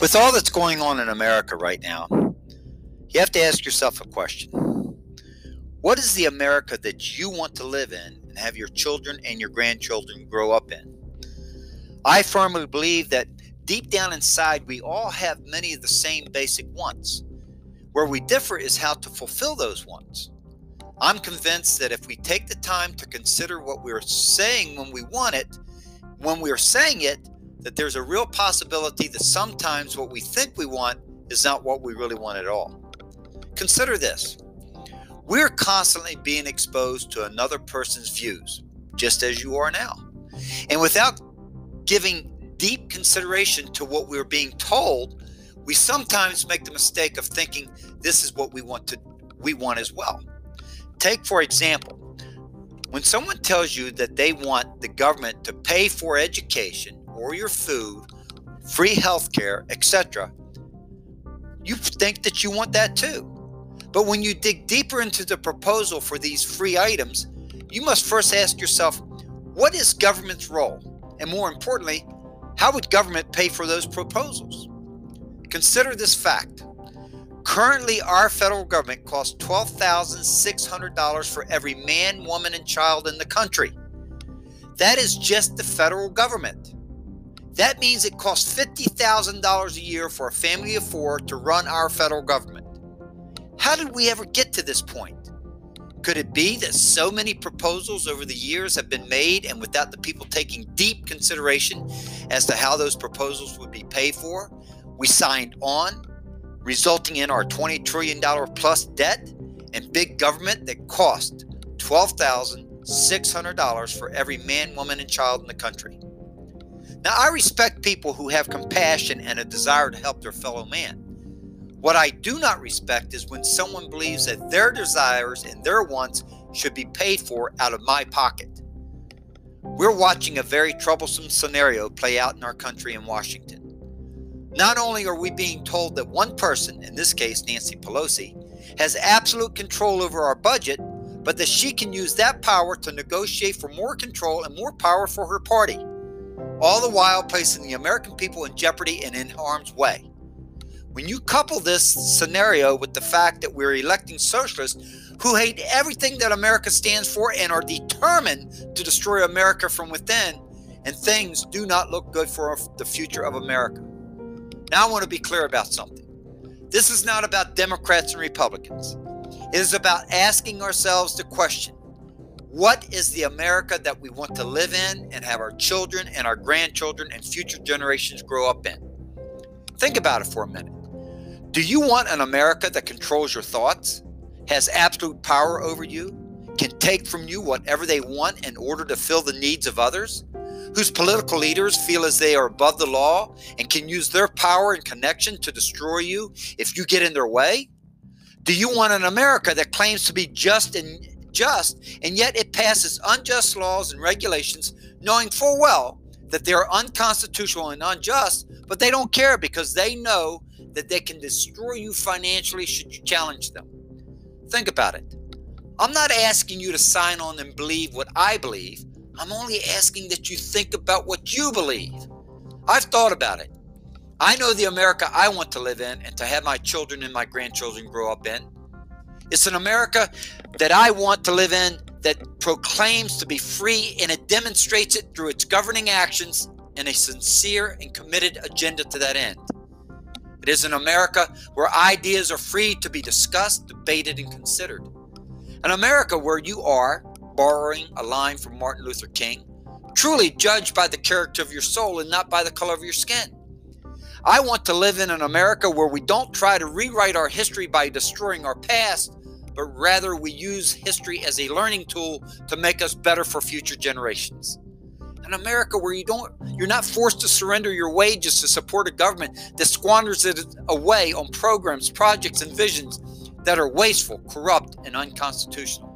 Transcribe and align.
With 0.00 0.16
all 0.16 0.32
that's 0.32 0.50
going 0.50 0.80
on 0.80 1.00
in 1.00 1.08
America 1.08 1.56
right 1.56 1.80
now, 1.80 2.06
you 3.08 3.20
have 3.20 3.32
to 3.32 3.42
ask 3.42 3.64
yourself 3.64 4.00
a 4.00 4.08
question. 4.08 4.50
What 5.80 5.98
is 5.98 6.14
the 6.14 6.26
America 6.26 6.78
that 6.78 7.18
you 7.18 7.28
want 7.28 7.54
to 7.56 7.64
live 7.64 7.92
in 7.92 8.20
and 8.28 8.38
have 8.38 8.56
your 8.56 8.68
children 8.68 9.18
and 9.24 9.40
your 9.40 9.48
grandchildren 9.48 10.28
grow 10.28 10.52
up 10.52 10.70
in? 10.70 10.96
I 12.04 12.22
firmly 12.22 12.66
believe 12.66 13.10
that 13.10 13.28
deep 13.64 13.90
down 13.90 14.12
inside, 14.12 14.66
we 14.66 14.80
all 14.80 15.10
have 15.10 15.44
many 15.44 15.72
of 15.72 15.82
the 15.82 15.88
same 15.88 16.26
basic 16.30 16.66
wants. 16.70 17.24
Where 17.92 18.06
we 18.06 18.20
differ 18.20 18.56
is 18.56 18.76
how 18.76 18.94
to 18.94 19.10
fulfill 19.10 19.54
those 19.54 19.86
wants. 19.86 20.30
I'm 21.00 21.18
convinced 21.18 21.80
that 21.80 21.92
if 21.92 22.06
we 22.06 22.16
take 22.16 22.46
the 22.46 22.54
time 22.56 22.94
to 22.94 23.06
consider 23.06 23.60
what 23.60 23.82
we're 23.82 24.00
saying 24.00 24.76
when 24.78 24.92
we 24.92 25.02
want 25.02 25.34
it, 25.34 25.58
when 26.18 26.40
we're 26.40 26.56
saying 26.56 27.02
it, 27.02 27.18
that 27.62 27.76
there's 27.76 27.96
a 27.96 28.02
real 28.02 28.26
possibility 28.26 29.08
that 29.08 29.22
sometimes 29.22 29.96
what 29.96 30.10
we 30.10 30.20
think 30.20 30.56
we 30.56 30.66
want 30.66 30.98
is 31.30 31.44
not 31.44 31.64
what 31.64 31.80
we 31.80 31.94
really 31.94 32.16
want 32.16 32.38
at 32.38 32.46
all. 32.46 32.92
Consider 33.54 33.96
this 33.96 34.38
we're 35.24 35.48
constantly 35.48 36.16
being 36.16 36.46
exposed 36.46 37.10
to 37.12 37.24
another 37.24 37.58
person's 37.58 38.10
views, 38.10 38.64
just 38.96 39.22
as 39.22 39.42
you 39.42 39.56
are 39.56 39.70
now. 39.70 39.94
And 40.68 40.80
without 40.80 41.20
giving 41.86 42.30
deep 42.56 42.90
consideration 42.90 43.72
to 43.72 43.84
what 43.84 44.08
we're 44.08 44.24
being 44.24 44.50
told, 44.52 45.22
we 45.64 45.74
sometimes 45.74 46.46
make 46.48 46.64
the 46.64 46.72
mistake 46.72 47.18
of 47.18 47.24
thinking 47.24 47.70
this 48.00 48.24
is 48.24 48.34
what 48.34 48.52
we 48.52 48.62
want 48.62 48.86
to 48.88 48.98
we 49.38 49.54
want 49.54 49.78
as 49.78 49.92
well. 49.92 50.20
Take 50.98 51.24
for 51.24 51.40
example, 51.40 52.16
when 52.90 53.02
someone 53.02 53.38
tells 53.38 53.76
you 53.76 53.90
that 53.92 54.16
they 54.16 54.32
want 54.32 54.80
the 54.80 54.88
government 54.88 55.44
to 55.44 55.52
pay 55.52 55.88
for 55.88 56.18
education 56.18 57.01
or 57.22 57.34
your 57.34 57.48
food, 57.48 58.04
free 58.68 58.94
health 58.94 59.32
care, 59.32 59.64
etc., 59.70 60.32
you 61.64 61.76
think 61.76 62.24
that 62.24 62.42
you 62.42 62.50
want 62.50 62.72
that 62.72 62.96
too. 62.96 63.28
But 63.92 64.06
when 64.06 64.22
you 64.22 64.34
dig 64.34 64.66
deeper 64.66 65.00
into 65.00 65.24
the 65.24 65.36
proposal 65.36 66.00
for 66.00 66.18
these 66.18 66.42
free 66.42 66.76
items, 66.76 67.28
you 67.70 67.82
must 67.82 68.04
first 68.04 68.34
ask 68.34 68.60
yourself 68.60 69.00
what 69.54 69.74
is 69.74 69.92
government's 69.92 70.50
role? 70.50 70.80
And 71.20 71.30
more 71.30 71.52
importantly, 71.52 72.04
how 72.56 72.72
would 72.72 72.90
government 72.90 73.32
pay 73.32 73.48
for 73.48 73.66
those 73.66 73.86
proposals? 73.86 74.68
Consider 75.50 75.94
this 75.94 76.14
fact. 76.14 76.64
Currently, 77.44 78.00
our 78.00 78.28
federal 78.28 78.64
government 78.64 79.04
costs 79.04 79.36
$12,600 79.44 81.32
for 81.32 81.46
every 81.50 81.74
man, 81.74 82.24
woman, 82.24 82.54
and 82.54 82.66
child 82.66 83.06
in 83.08 83.18
the 83.18 83.26
country. 83.26 83.72
That 84.78 84.98
is 84.98 85.16
just 85.16 85.56
the 85.56 85.64
federal 85.64 86.08
government. 86.08 86.74
That 87.54 87.80
means 87.80 88.04
it 88.04 88.16
costs 88.16 88.56
$50,000 88.58 89.76
a 89.76 89.80
year 89.80 90.08
for 90.08 90.28
a 90.28 90.32
family 90.32 90.76
of 90.76 90.86
four 90.86 91.18
to 91.18 91.36
run 91.36 91.68
our 91.68 91.90
federal 91.90 92.22
government. 92.22 92.66
How 93.58 93.76
did 93.76 93.94
we 93.94 94.08
ever 94.10 94.24
get 94.24 94.54
to 94.54 94.62
this 94.62 94.80
point? 94.80 95.18
Could 96.02 96.16
it 96.16 96.32
be 96.32 96.56
that 96.56 96.72
so 96.74 97.12
many 97.12 97.34
proposals 97.34 98.08
over 98.08 98.24
the 98.24 98.34
years 98.34 98.74
have 98.74 98.88
been 98.88 99.06
made 99.08 99.44
and 99.44 99.60
without 99.60 99.92
the 99.92 99.98
people 99.98 100.26
taking 100.26 100.64
deep 100.74 101.06
consideration 101.06 101.88
as 102.30 102.46
to 102.46 102.56
how 102.56 102.76
those 102.76 102.96
proposals 102.96 103.56
would 103.58 103.70
be 103.70 103.84
paid 103.84 104.14
for, 104.14 104.50
we 104.98 105.06
signed 105.06 105.54
on, 105.60 106.02
resulting 106.58 107.16
in 107.16 107.30
our 107.30 107.44
$20 107.44 107.84
trillion 107.84 108.20
plus 108.54 108.86
debt 108.86 109.30
and 109.74 109.92
big 109.92 110.16
government 110.18 110.64
that 110.66 110.88
cost 110.88 111.44
$12,600 111.76 113.98
for 113.98 114.10
every 114.10 114.38
man, 114.38 114.74
woman, 114.74 114.98
and 115.00 115.10
child 115.10 115.42
in 115.42 115.46
the 115.46 115.54
country? 115.54 116.00
Now, 117.04 117.14
I 117.18 117.28
respect 117.28 117.82
people 117.82 118.12
who 118.12 118.28
have 118.28 118.48
compassion 118.48 119.20
and 119.20 119.38
a 119.38 119.44
desire 119.44 119.90
to 119.90 119.98
help 119.98 120.20
their 120.20 120.32
fellow 120.32 120.64
man. 120.64 120.96
What 121.80 121.96
I 121.96 122.10
do 122.10 122.38
not 122.38 122.60
respect 122.60 123.12
is 123.12 123.26
when 123.26 123.42
someone 123.42 123.90
believes 123.90 124.26
that 124.26 124.50
their 124.50 124.70
desires 124.70 125.44
and 125.44 125.64
their 125.64 125.82
wants 125.82 126.22
should 126.52 126.74
be 126.74 126.84
paid 126.84 127.20
for 127.20 127.52
out 127.58 127.72
of 127.72 127.82
my 127.82 128.04
pocket. 128.04 128.62
We're 129.62 129.96
watching 129.96 130.38
a 130.38 130.44
very 130.44 130.74
troublesome 130.74 131.28
scenario 131.28 131.90
play 131.90 132.20
out 132.20 132.36
in 132.36 132.44
our 132.44 132.54
country 132.54 132.94
in 132.94 133.04
Washington. 133.04 133.78
Not 134.52 134.78
only 134.78 135.06
are 135.06 135.18
we 135.18 135.30
being 135.30 135.64
told 135.64 135.96
that 135.96 136.06
one 136.06 136.36
person, 136.36 136.84
in 136.84 136.94
this 136.94 137.12
case 137.12 137.42
Nancy 137.44 137.74
Pelosi, 137.74 138.78
has 138.78 138.94
absolute 138.96 139.56
control 139.56 140.02
over 140.02 140.22
our 140.22 140.36
budget, 140.36 140.78
but 141.24 141.36
that 141.38 141.48
she 141.48 141.72
can 141.72 141.92
use 141.92 142.14
that 142.14 142.42
power 142.42 142.76
to 142.76 142.92
negotiate 142.92 143.56
for 143.56 143.68
more 143.70 143.96
control 143.96 144.44
and 144.44 144.54
more 144.54 144.72
power 144.72 145.06
for 145.06 145.26
her 145.26 145.40
party 145.40 145.78
all 146.62 146.80
the 146.80 146.88
while 146.88 147.24
placing 147.24 147.64
the 147.64 147.72
American 147.72 148.14
people 148.14 148.44
in 148.44 148.56
jeopardy 148.56 149.04
and 149.04 149.16
in 149.16 149.28
harm's 149.30 149.74
way. 149.74 150.08
When 150.92 151.08
you 151.08 151.18
couple 151.18 151.58
this 151.58 151.84
scenario 152.16 152.76
with 152.76 152.94
the 152.94 153.00
fact 153.00 153.40
that 153.40 153.52
we're 153.52 153.74
electing 153.74 154.16
socialists 154.16 154.80
who 155.20 155.34
hate 155.34 155.60
everything 155.72 156.18
that 156.18 156.30
America 156.30 156.70
stands 156.70 157.12
for 157.12 157.34
and 157.36 157.50
are 157.50 157.62
determined 157.62 158.76
to 158.76 158.84
destroy 158.84 159.24
America 159.24 159.68
from 159.68 159.90
within, 159.90 160.40
and 160.84 160.94
things 160.94 161.44
do 161.46 161.66
not 161.66 161.90
look 161.90 162.12
good 162.12 162.28
for 162.28 162.56
the 162.78 162.84
future 162.84 163.22
of 163.22 163.34
America. 163.34 163.80
Now, 164.70 164.86
I 164.86 164.90
want 164.90 165.02
to 165.02 165.08
be 165.08 165.18
clear 165.18 165.46
about 165.46 165.66
something. 165.66 166.06
This 166.70 166.90
is 166.90 167.04
not 167.04 167.24
about 167.24 167.56
Democrats 167.56 168.12
and 168.12 168.20
Republicans. 168.20 168.96
It 169.52 169.58
is 169.58 169.74
about 169.74 170.12
asking 170.12 170.62
ourselves 170.62 171.16
the 171.16 171.24
question 171.24 171.74
what 172.52 172.86
is 172.92 173.08
the 173.12 173.22
America 173.22 173.80
that 173.82 173.98
we 173.98 174.10
want 174.10 174.36
to 174.36 174.44
live 174.44 174.74
in 174.74 175.08
and 175.10 175.24
have 175.24 175.40
our 175.40 175.52
children 175.52 176.06
and 176.08 176.26
our 176.26 176.36
grandchildren 176.36 177.08
and 177.10 177.24
future 177.24 177.56
generations 177.56 178.22
grow 178.22 178.46
up 178.46 178.66
in? 178.66 178.78
Think 179.78 179.96
about 179.96 180.20
it 180.20 180.26
for 180.26 180.42
a 180.42 180.46
minute. 180.46 180.72
Do 181.52 181.62
you 181.62 181.80
want 181.80 182.08
an 182.10 182.20
America 182.20 182.68
that 182.68 182.84
controls 182.84 183.34
your 183.34 183.42
thoughts, 183.42 184.02
has 184.48 184.68
absolute 184.68 185.22
power 185.22 185.62
over 185.62 185.82
you, 185.82 186.14
can 186.58 186.78
take 186.78 187.06
from 187.06 187.26
you 187.26 187.40
whatever 187.40 187.86
they 187.86 188.02
want 188.02 188.46
in 188.46 188.58
order 188.58 188.84
to 188.84 188.96
fill 188.96 189.22
the 189.22 189.32
needs 189.32 189.66
of 189.66 189.78
others, 189.78 190.24
whose 190.74 190.90
political 190.90 191.38
leaders 191.38 191.78
feel 191.86 192.04
as 192.04 192.18
they 192.18 192.36
are 192.36 192.48
above 192.48 192.78
the 192.78 192.84
law 192.84 193.34
and 193.58 193.70
can 193.70 193.88
use 193.88 194.10
their 194.10 194.28
power 194.28 194.74
and 194.74 194.84
connection 194.84 195.40
to 195.40 195.52
destroy 195.52 196.00
you 196.00 196.30
if 196.58 196.76
you 196.76 196.84
get 196.84 197.00
in 197.00 197.14
their 197.14 197.28
way? 197.28 197.70
Do 198.42 198.54
you 198.54 198.68
want 198.76 198.92
an 198.92 199.04
America 199.04 199.54
that 199.54 199.72
claims 199.72 200.04
to 200.04 200.12
be 200.12 200.26
just 200.26 200.76
and 200.76 201.02
just, 201.32 201.98
and 202.02 202.16
yet 202.16 202.36
it 202.36 202.52
passes 202.52 203.00
unjust 203.06 203.56
laws 203.56 203.92
and 203.92 204.00
regulations, 204.00 204.74
knowing 205.00 205.30
full 205.30 205.58
well 205.60 206.00
that 206.28 206.44
they 206.44 206.52
are 206.52 206.70
unconstitutional 206.70 207.70
and 207.70 207.82
unjust, 207.82 208.50
but 208.66 208.78
they 208.78 208.90
don't 208.90 209.12
care 209.12 209.36
because 209.36 209.74
they 209.74 209.94
know 209.96 210.42
that 210.72 210.88
they 210.88 211.00
can 211.00 211.18
destroy 211.18 211.74
you 211.74 211.92
financially 211.92 212.66
should 212.66 212.94
you 212.94 213.02
challenge 213.04 213.50
them. 213.50 213.68
Think 214.48 214.68
about 214.68 214.94
it. 214.94 215.14
I'm 215.78 215.92
not 215.92 216.10
asking 216.10 216.60
you 216.60 216.72
to 216.72 216.78
sign 216.78 217.20
on 217.20 217.38
and 217.38 217.56
believe 217.56 217.94
what 217.94 218.08
I 218.14 218.36
believe. 218.36 218.84
I'm 219.18 219.32
only 219.32 219.60
asking 219.64 220.08
that 220.08 220.30
you 220.30 220.36
think 220.36 220.74
about 220.74 221.06
what 221.06 221.34
you 221.34 221.52
believe. 221.52 221.92
I've 222.68 222.84
thought 222.84 223.12
about 223.12 223.40
it. 223.40 223.50
I 224.20 224.36
know 224.36 224.52
the 224.52 224.64
America 224.64 225.10
I 225.12 225.28
want 225.28 225.50
to 225.52 225.60
live 225.60 225.80
in 225.80 226.00
and 226.02 226.16
to 226.16 226.24
have 226.24 226.44
my 226.44 226.56
children 226.56 227.02
and 227.02 227.12
my 227.12 227.24
grandchildren 227.24 227.86
grow 227.90 228.12
up 228.12 228.26
in. 228.26 228.42
It's 229.30 229.46
an 229.46 229.54
America 229.54 230.10
that 230.58 230.72
I 230.72 230.90
want 230.90 231.24
to 231.24 231.32
live 231.32 231.52
in 231.52 231.78
that 232.02 232.40
proclaims 232.40 233.16
to 233.18 233.26
be 233.26 233.38
free 233.38 233.96
and 234.00 234.10
it 234.10 234.28
demonstrates 234.28 234.96
it 234.96 235.14
through 235.14 235.28
its 235.28 235.44
governing 235.44 235.88
actions 235.88 236.48
and 236.76 236.88
a 236.88 236.94
sincere 236.94 237.76
and 237.80 237.94
committed 237.94 238.38
agenda 238.44 238.84
to 238.84 238.98
that 238.98 239.16
end. 239.16 239.38
It 240.42 240.48
is 240.48 240.64
an 240.64 240.72
America 240.72 241.32
where 241.54 241.72
ideas 241.72 242.32
are 242.32 242.38
free 242.38 242.74
to 242.76 242.90
be 242.90 243.00
discussed, 243.00 243.68
debated, 243.68 244.18
and 244.18 244.30
considered. 244.30 244.82
An 245.62 245.70
America 245.70 246.18
where 246.18 246.38
you 246.38 246.62
are, 246.62 247.04
borrowing 247.36 247.86
a 247.96 248.02
line 248.02 248.36
from 248.36 248.58
Martin 248.58 248.84
Luther 248.84 249.06
King, 249.06 249.44
truly 249.94 250.30
judged 250.30 250.74
by 250.74 250.88
the 250.88 250.96
character 250.96 251.42
of 251.42 251.52
your 251.52 251.62
soul 251.62 252.00
and 252.00 252.10
not 252.10 252.28
by 252.28 252.42
the 252.42 252.50
color 252.50 252.74
of 252.74 252.82
your 252.82 252.92
skin. 252.92 253.36
I 254.24 254.40
want 254.40 254.64
to 254.66 254.74
live 254.74 254.98
in 254.98 255.10
an 255.10 255.22
America 255.22 255.70
where 255.70 255.88
we 255.88 256.00
don't 256.00 256.32
try 256.32 256.58
to 256.58 256.66
rewrite 256.66 257.16
our 257.16 257.28
history 257.28 257.66
by 257.66 257.88
destroying 257.88 258.44
our 258.44 258.54
past, 258.54 259.16
but 259.54 259.64
rather 259.78 260.16
we 260.16 260.30
use 260.30 260.72
history 260.72 261.24
as 261.24 261.38
a 261.40 261.48
learning 261.48 261.84
tool 261.86 262.22
to 262.48 262.56
make 262.56 262.82
us 262.82 262.94
better 262.94 263.24
for 263.24 263.40
future 263.40 263.76
generations. 263.76 264.58
An 265.24 265.34
America 265.34 265.78
where 265.78 265.92
you 265.92 266.04
don't 266.04 266.32
you're 266.56 266.66
not 266.66 266.84
forced 266.84 267.20
to 267.20 267.28
surrender 267.28 267.72
your 267.72 267.92
wages 267.92 268.40
to 268.40 268.48
support 268.48 268.88
a 268.88 268.90
government 268.90 269.38
that 269.56 269.66
squanders 269.66 270.24
it 270.24 270.44
away 270.68 271.12
on 271.12 271.28
programs, 271.28 271.90
projects, 271.90 272.42
and 272.42 272.56
visions 272.56 273.00
that 273.44 273.58
are 273.58 273.68
wasteful, 273.68 274.18
corrupt, 274.28 274.76
and 274.84 274.96
unconstitutional. 274.96 275.92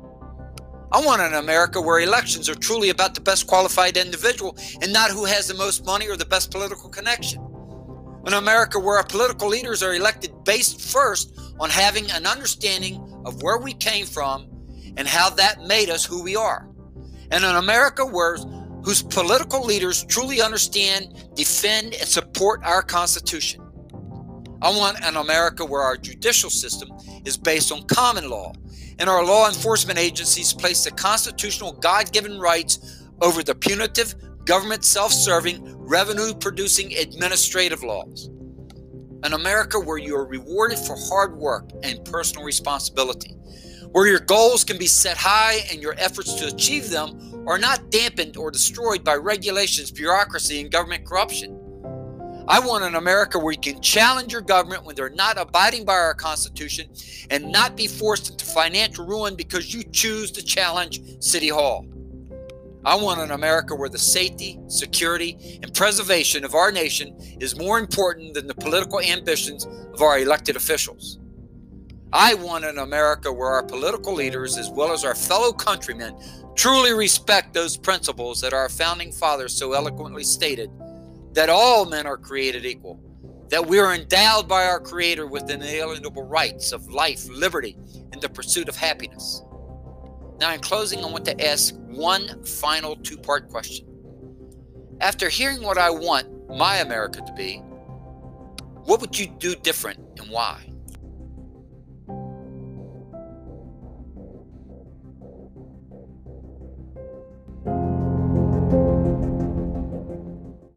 I 0.93 1.05
want 1.05 1.21
an 1.21 1.35
America 1.35 1.81
where 1.81 2.01
elections 2.01 2.49
are 2.49 2.55
truly 2.55 2.91
about 2.91 3.15
the 3.15 3.21
best 3.21 3.47
qualified 3.49 3.97
individual 3.97 4.57
and 4.81 4.93
not 4.93 5.11
who 5.11 5.25
has 5.25 5.49
the 5.49 5.55
most 5.55 5.85
money 5.85 6.09
or 6.09 6.17
the 6.17 6.25
best 6.25 6.53
political 6.53 6.89
connection. 6.89 7.43
An 8.25 8.35
America 8.35 8.79
where 8.79 8.97
our 8.97 9.05
political 9.05 9.49
leaders 9.49 9.83
are 9.83 9.95
elected 9.95 10.33
based 10.45 10.81
first 10.81 11.39
on 11.59 11.71
having 11.71 12.11
an 12.13 12.27
understanding 12.27 12.97
of 13.27 13.43
where 13.43 13.59
we 13.59 13.75
came 13.75 14.07
from 14.07 14.49
and 14.97 15.07
how 15.07 15.29
that 15.31 15.67
made 15.67 15.91
us 15.91 16.05
who 16.05 16.23
we 16.23 16.37
are. 16.37 16.69
And 17.31 17.45
an 17.45 17.57
America 17.57 18.07
where 18.07 18.37
whose 18.85 19.03
political 19.03 19.65
leaders 19.65 20.05
truly 20.05 20.41
understand, 20.41 21.29
defend, 21.35 21.93
and 21.95 22.09
support 22.09 22.63
our 22.65 22.83
Constitution. 22.83 23.61
I 24.63 24.71
want 24.71 25.05
an 25.05 25.17
America 25.17 25.65
where 25.65 25.83
our 25.83 25.97
judicial 25.97 26.51
system 26.51 26.91
is 27.25 27.37
based 27.37 27.73
on 27.73 27.85
common 27.89 28.31
law 28.31 28.53
and 28.99 29.11
our 29.11 29.25
law 29.25 29.49
enforcement 29.49 29.99
agencies 29.99 30.53
place 30.53 30.85
the 30.85 30.93
constitutional 30.93 31.73
God 31.73 32.13
given 32.13 32.39
rights 32.39 33.05
over 33.21 33.43
the 33.43 33.55
punitive, 33.55 34.15
government 34.45 34.85
self 34.85 35.13
serving, 35.13 35.77
revenue 35.77 36.33
producing 36.33 36.95
administrative 36.97 37.83
laws. 37.83 38.31
An 39.23 39.33
America 39.33 39.81
where 39.81 39.99
you 39.99 40.15
are 40.15 40.27
rewarded 40.27 40.79
for 40.79 40.97
hard 41.09 41.37
work 41.37 41.71
and 41.83 42.05
personal 42.05 42.45
responsibility, 42.45 43.35
where 43.93 44.07
your 44.07 44.21
goals 44.21 44.63
can 44.63 44.79
be 44.79 44.87
set 44.87 45.17
high 45.17 45.61
and 45.71 45.81
your 45.81 45.95
efforts 45.99 46.35
to 46.35 46.47
achieve 46.47 46.91
them 46.91 47.45
are 47.47 47.59
not 47.59 47.91
dampened 47.91 48.37
or 48.37 48.51
destroyed 48.51 49.03
by 49.03 49.15
regulations, 49.15 49.91
bureaucracy, 49.91 50.61
and 50.61 50.71
government 50.71 51.07
corruption. 51.07 51.59
I 52.49 52.61
want 52.61 52.85
an 52.85 52.95
America 52.95 53.39
where 53.39 53.53
you 53.53 53.59
can 53.59 53.81
challenge 53.81 54.33
your 54.33 54.43
government 54.43 54.85
when 54.85 54.95
they're 54.95 55.11
not 55.11 55.39
abiding 55.39 55.85
by 55.85 55.95
our 55.95 56.15
Constitution 56.15 56.89
and 57.31 57.51
not 57.51 57.77
be 57.77 57.89
forced 57.89 58.31
into 58.31 58.45
financial 58.45 59.07
ruin 59.07 59.35
because 59.35 59.75
you 59.75 59.83
choose 59.83 60.31
to 60.33 60.45
challenge 60.45 61.01
City 61.21 61.49
Hall. 61.49 61.87
I 62.87 62.95
want 62.95 63.21
an 63.21 63.33
America 63.33 63.75
where 63.75 63.89
the 63.89 63.99
safety, 63.99 64.61
security, 64.69 65.59
and 65.61 65.75
preservation 65.75 66.45
of 66.45 66.55
our 66.55 66.71
nation 66.71 67.17
is 67.41 67.59
more 67.59 67.81
important 67.81 68.35
than 68.35 68.47
the 68.47 68.55
political 68.55 69.01
ambitions 69.01 69.67
of 69.93 70.03
our 70.03 70.21
elected 70.21 70.55
officials. 70.55 71.19
I 72.13 72.35
want 72.35 72.65
an 72.65 72.79
America 72.79 73.33
where 73.33 73.49
our 73.49 73.65
political 73.65 74.15
leaders, 74.15 74.57
as 74.57 74.71
well 74.71 74.93
as 74.93 75.05
our 75.05 75.17
fellow 75.17 75.53
countrymen, 75.53 76.17
truly 76.55 76.93
respect 76.93 77.55
those 77.55 77.77
principles 77.77 78.41
that 78.43 78.53
our 78.53 78.69
founding 78.69 79.11
fathers 79.11 79.53
so 79.53 79.73
eloquently 79.73 80.23
stated 80.23 80.71
that 81.33 81.49
all 81.49 81.87
men 81.87 82.07
are 82.07 82.17
created 82.17 82.65
equal, 82.65 83.01
that 83.49 83.67
we 83.67 83.81
are 83.81 83.97
endowed 83.97 84.47
by 84.47 84.65
our 84.65 84.79
Creator 84.79 85.27
with 85.27 85.51
inalienable 85.51 86.23
rights 86.23 86.71
of 86.71 86.89
life, 86.89 87.29
liberty, 87.29 87.77
and 88.13 88.23
the 88.23 88.29
pursuit 88.29 88.69
of 88.69 88.77
happiness. 88.77 89.43
Now, 90.39 90.53
in 90.53 90.61
closing, 90.61 91.03
I 91.05 91.09
want 91.09 91.25
to 91.27 91.47
ask 91.47 91.75
one 91.87 92.45
final 92.45 92.97
two 92.97 93.17
part 93.17 93.49
question. 93.49 93.87
After 95.01 95.29
hearing 95.29 95.63
what 95.63 95.79
I 95.79 95.91
want 95.91 96.49
my 96.49 96.77
America 96.77 97.23
to 97.27 97.33
be, 97.33 97.59
what 98.85 99.01
would 99.01 99.19
you 99.19 99.27
do 99.27 99.55
different 99.55 99.99
and 100.19 100.31
why? 100.31 100.73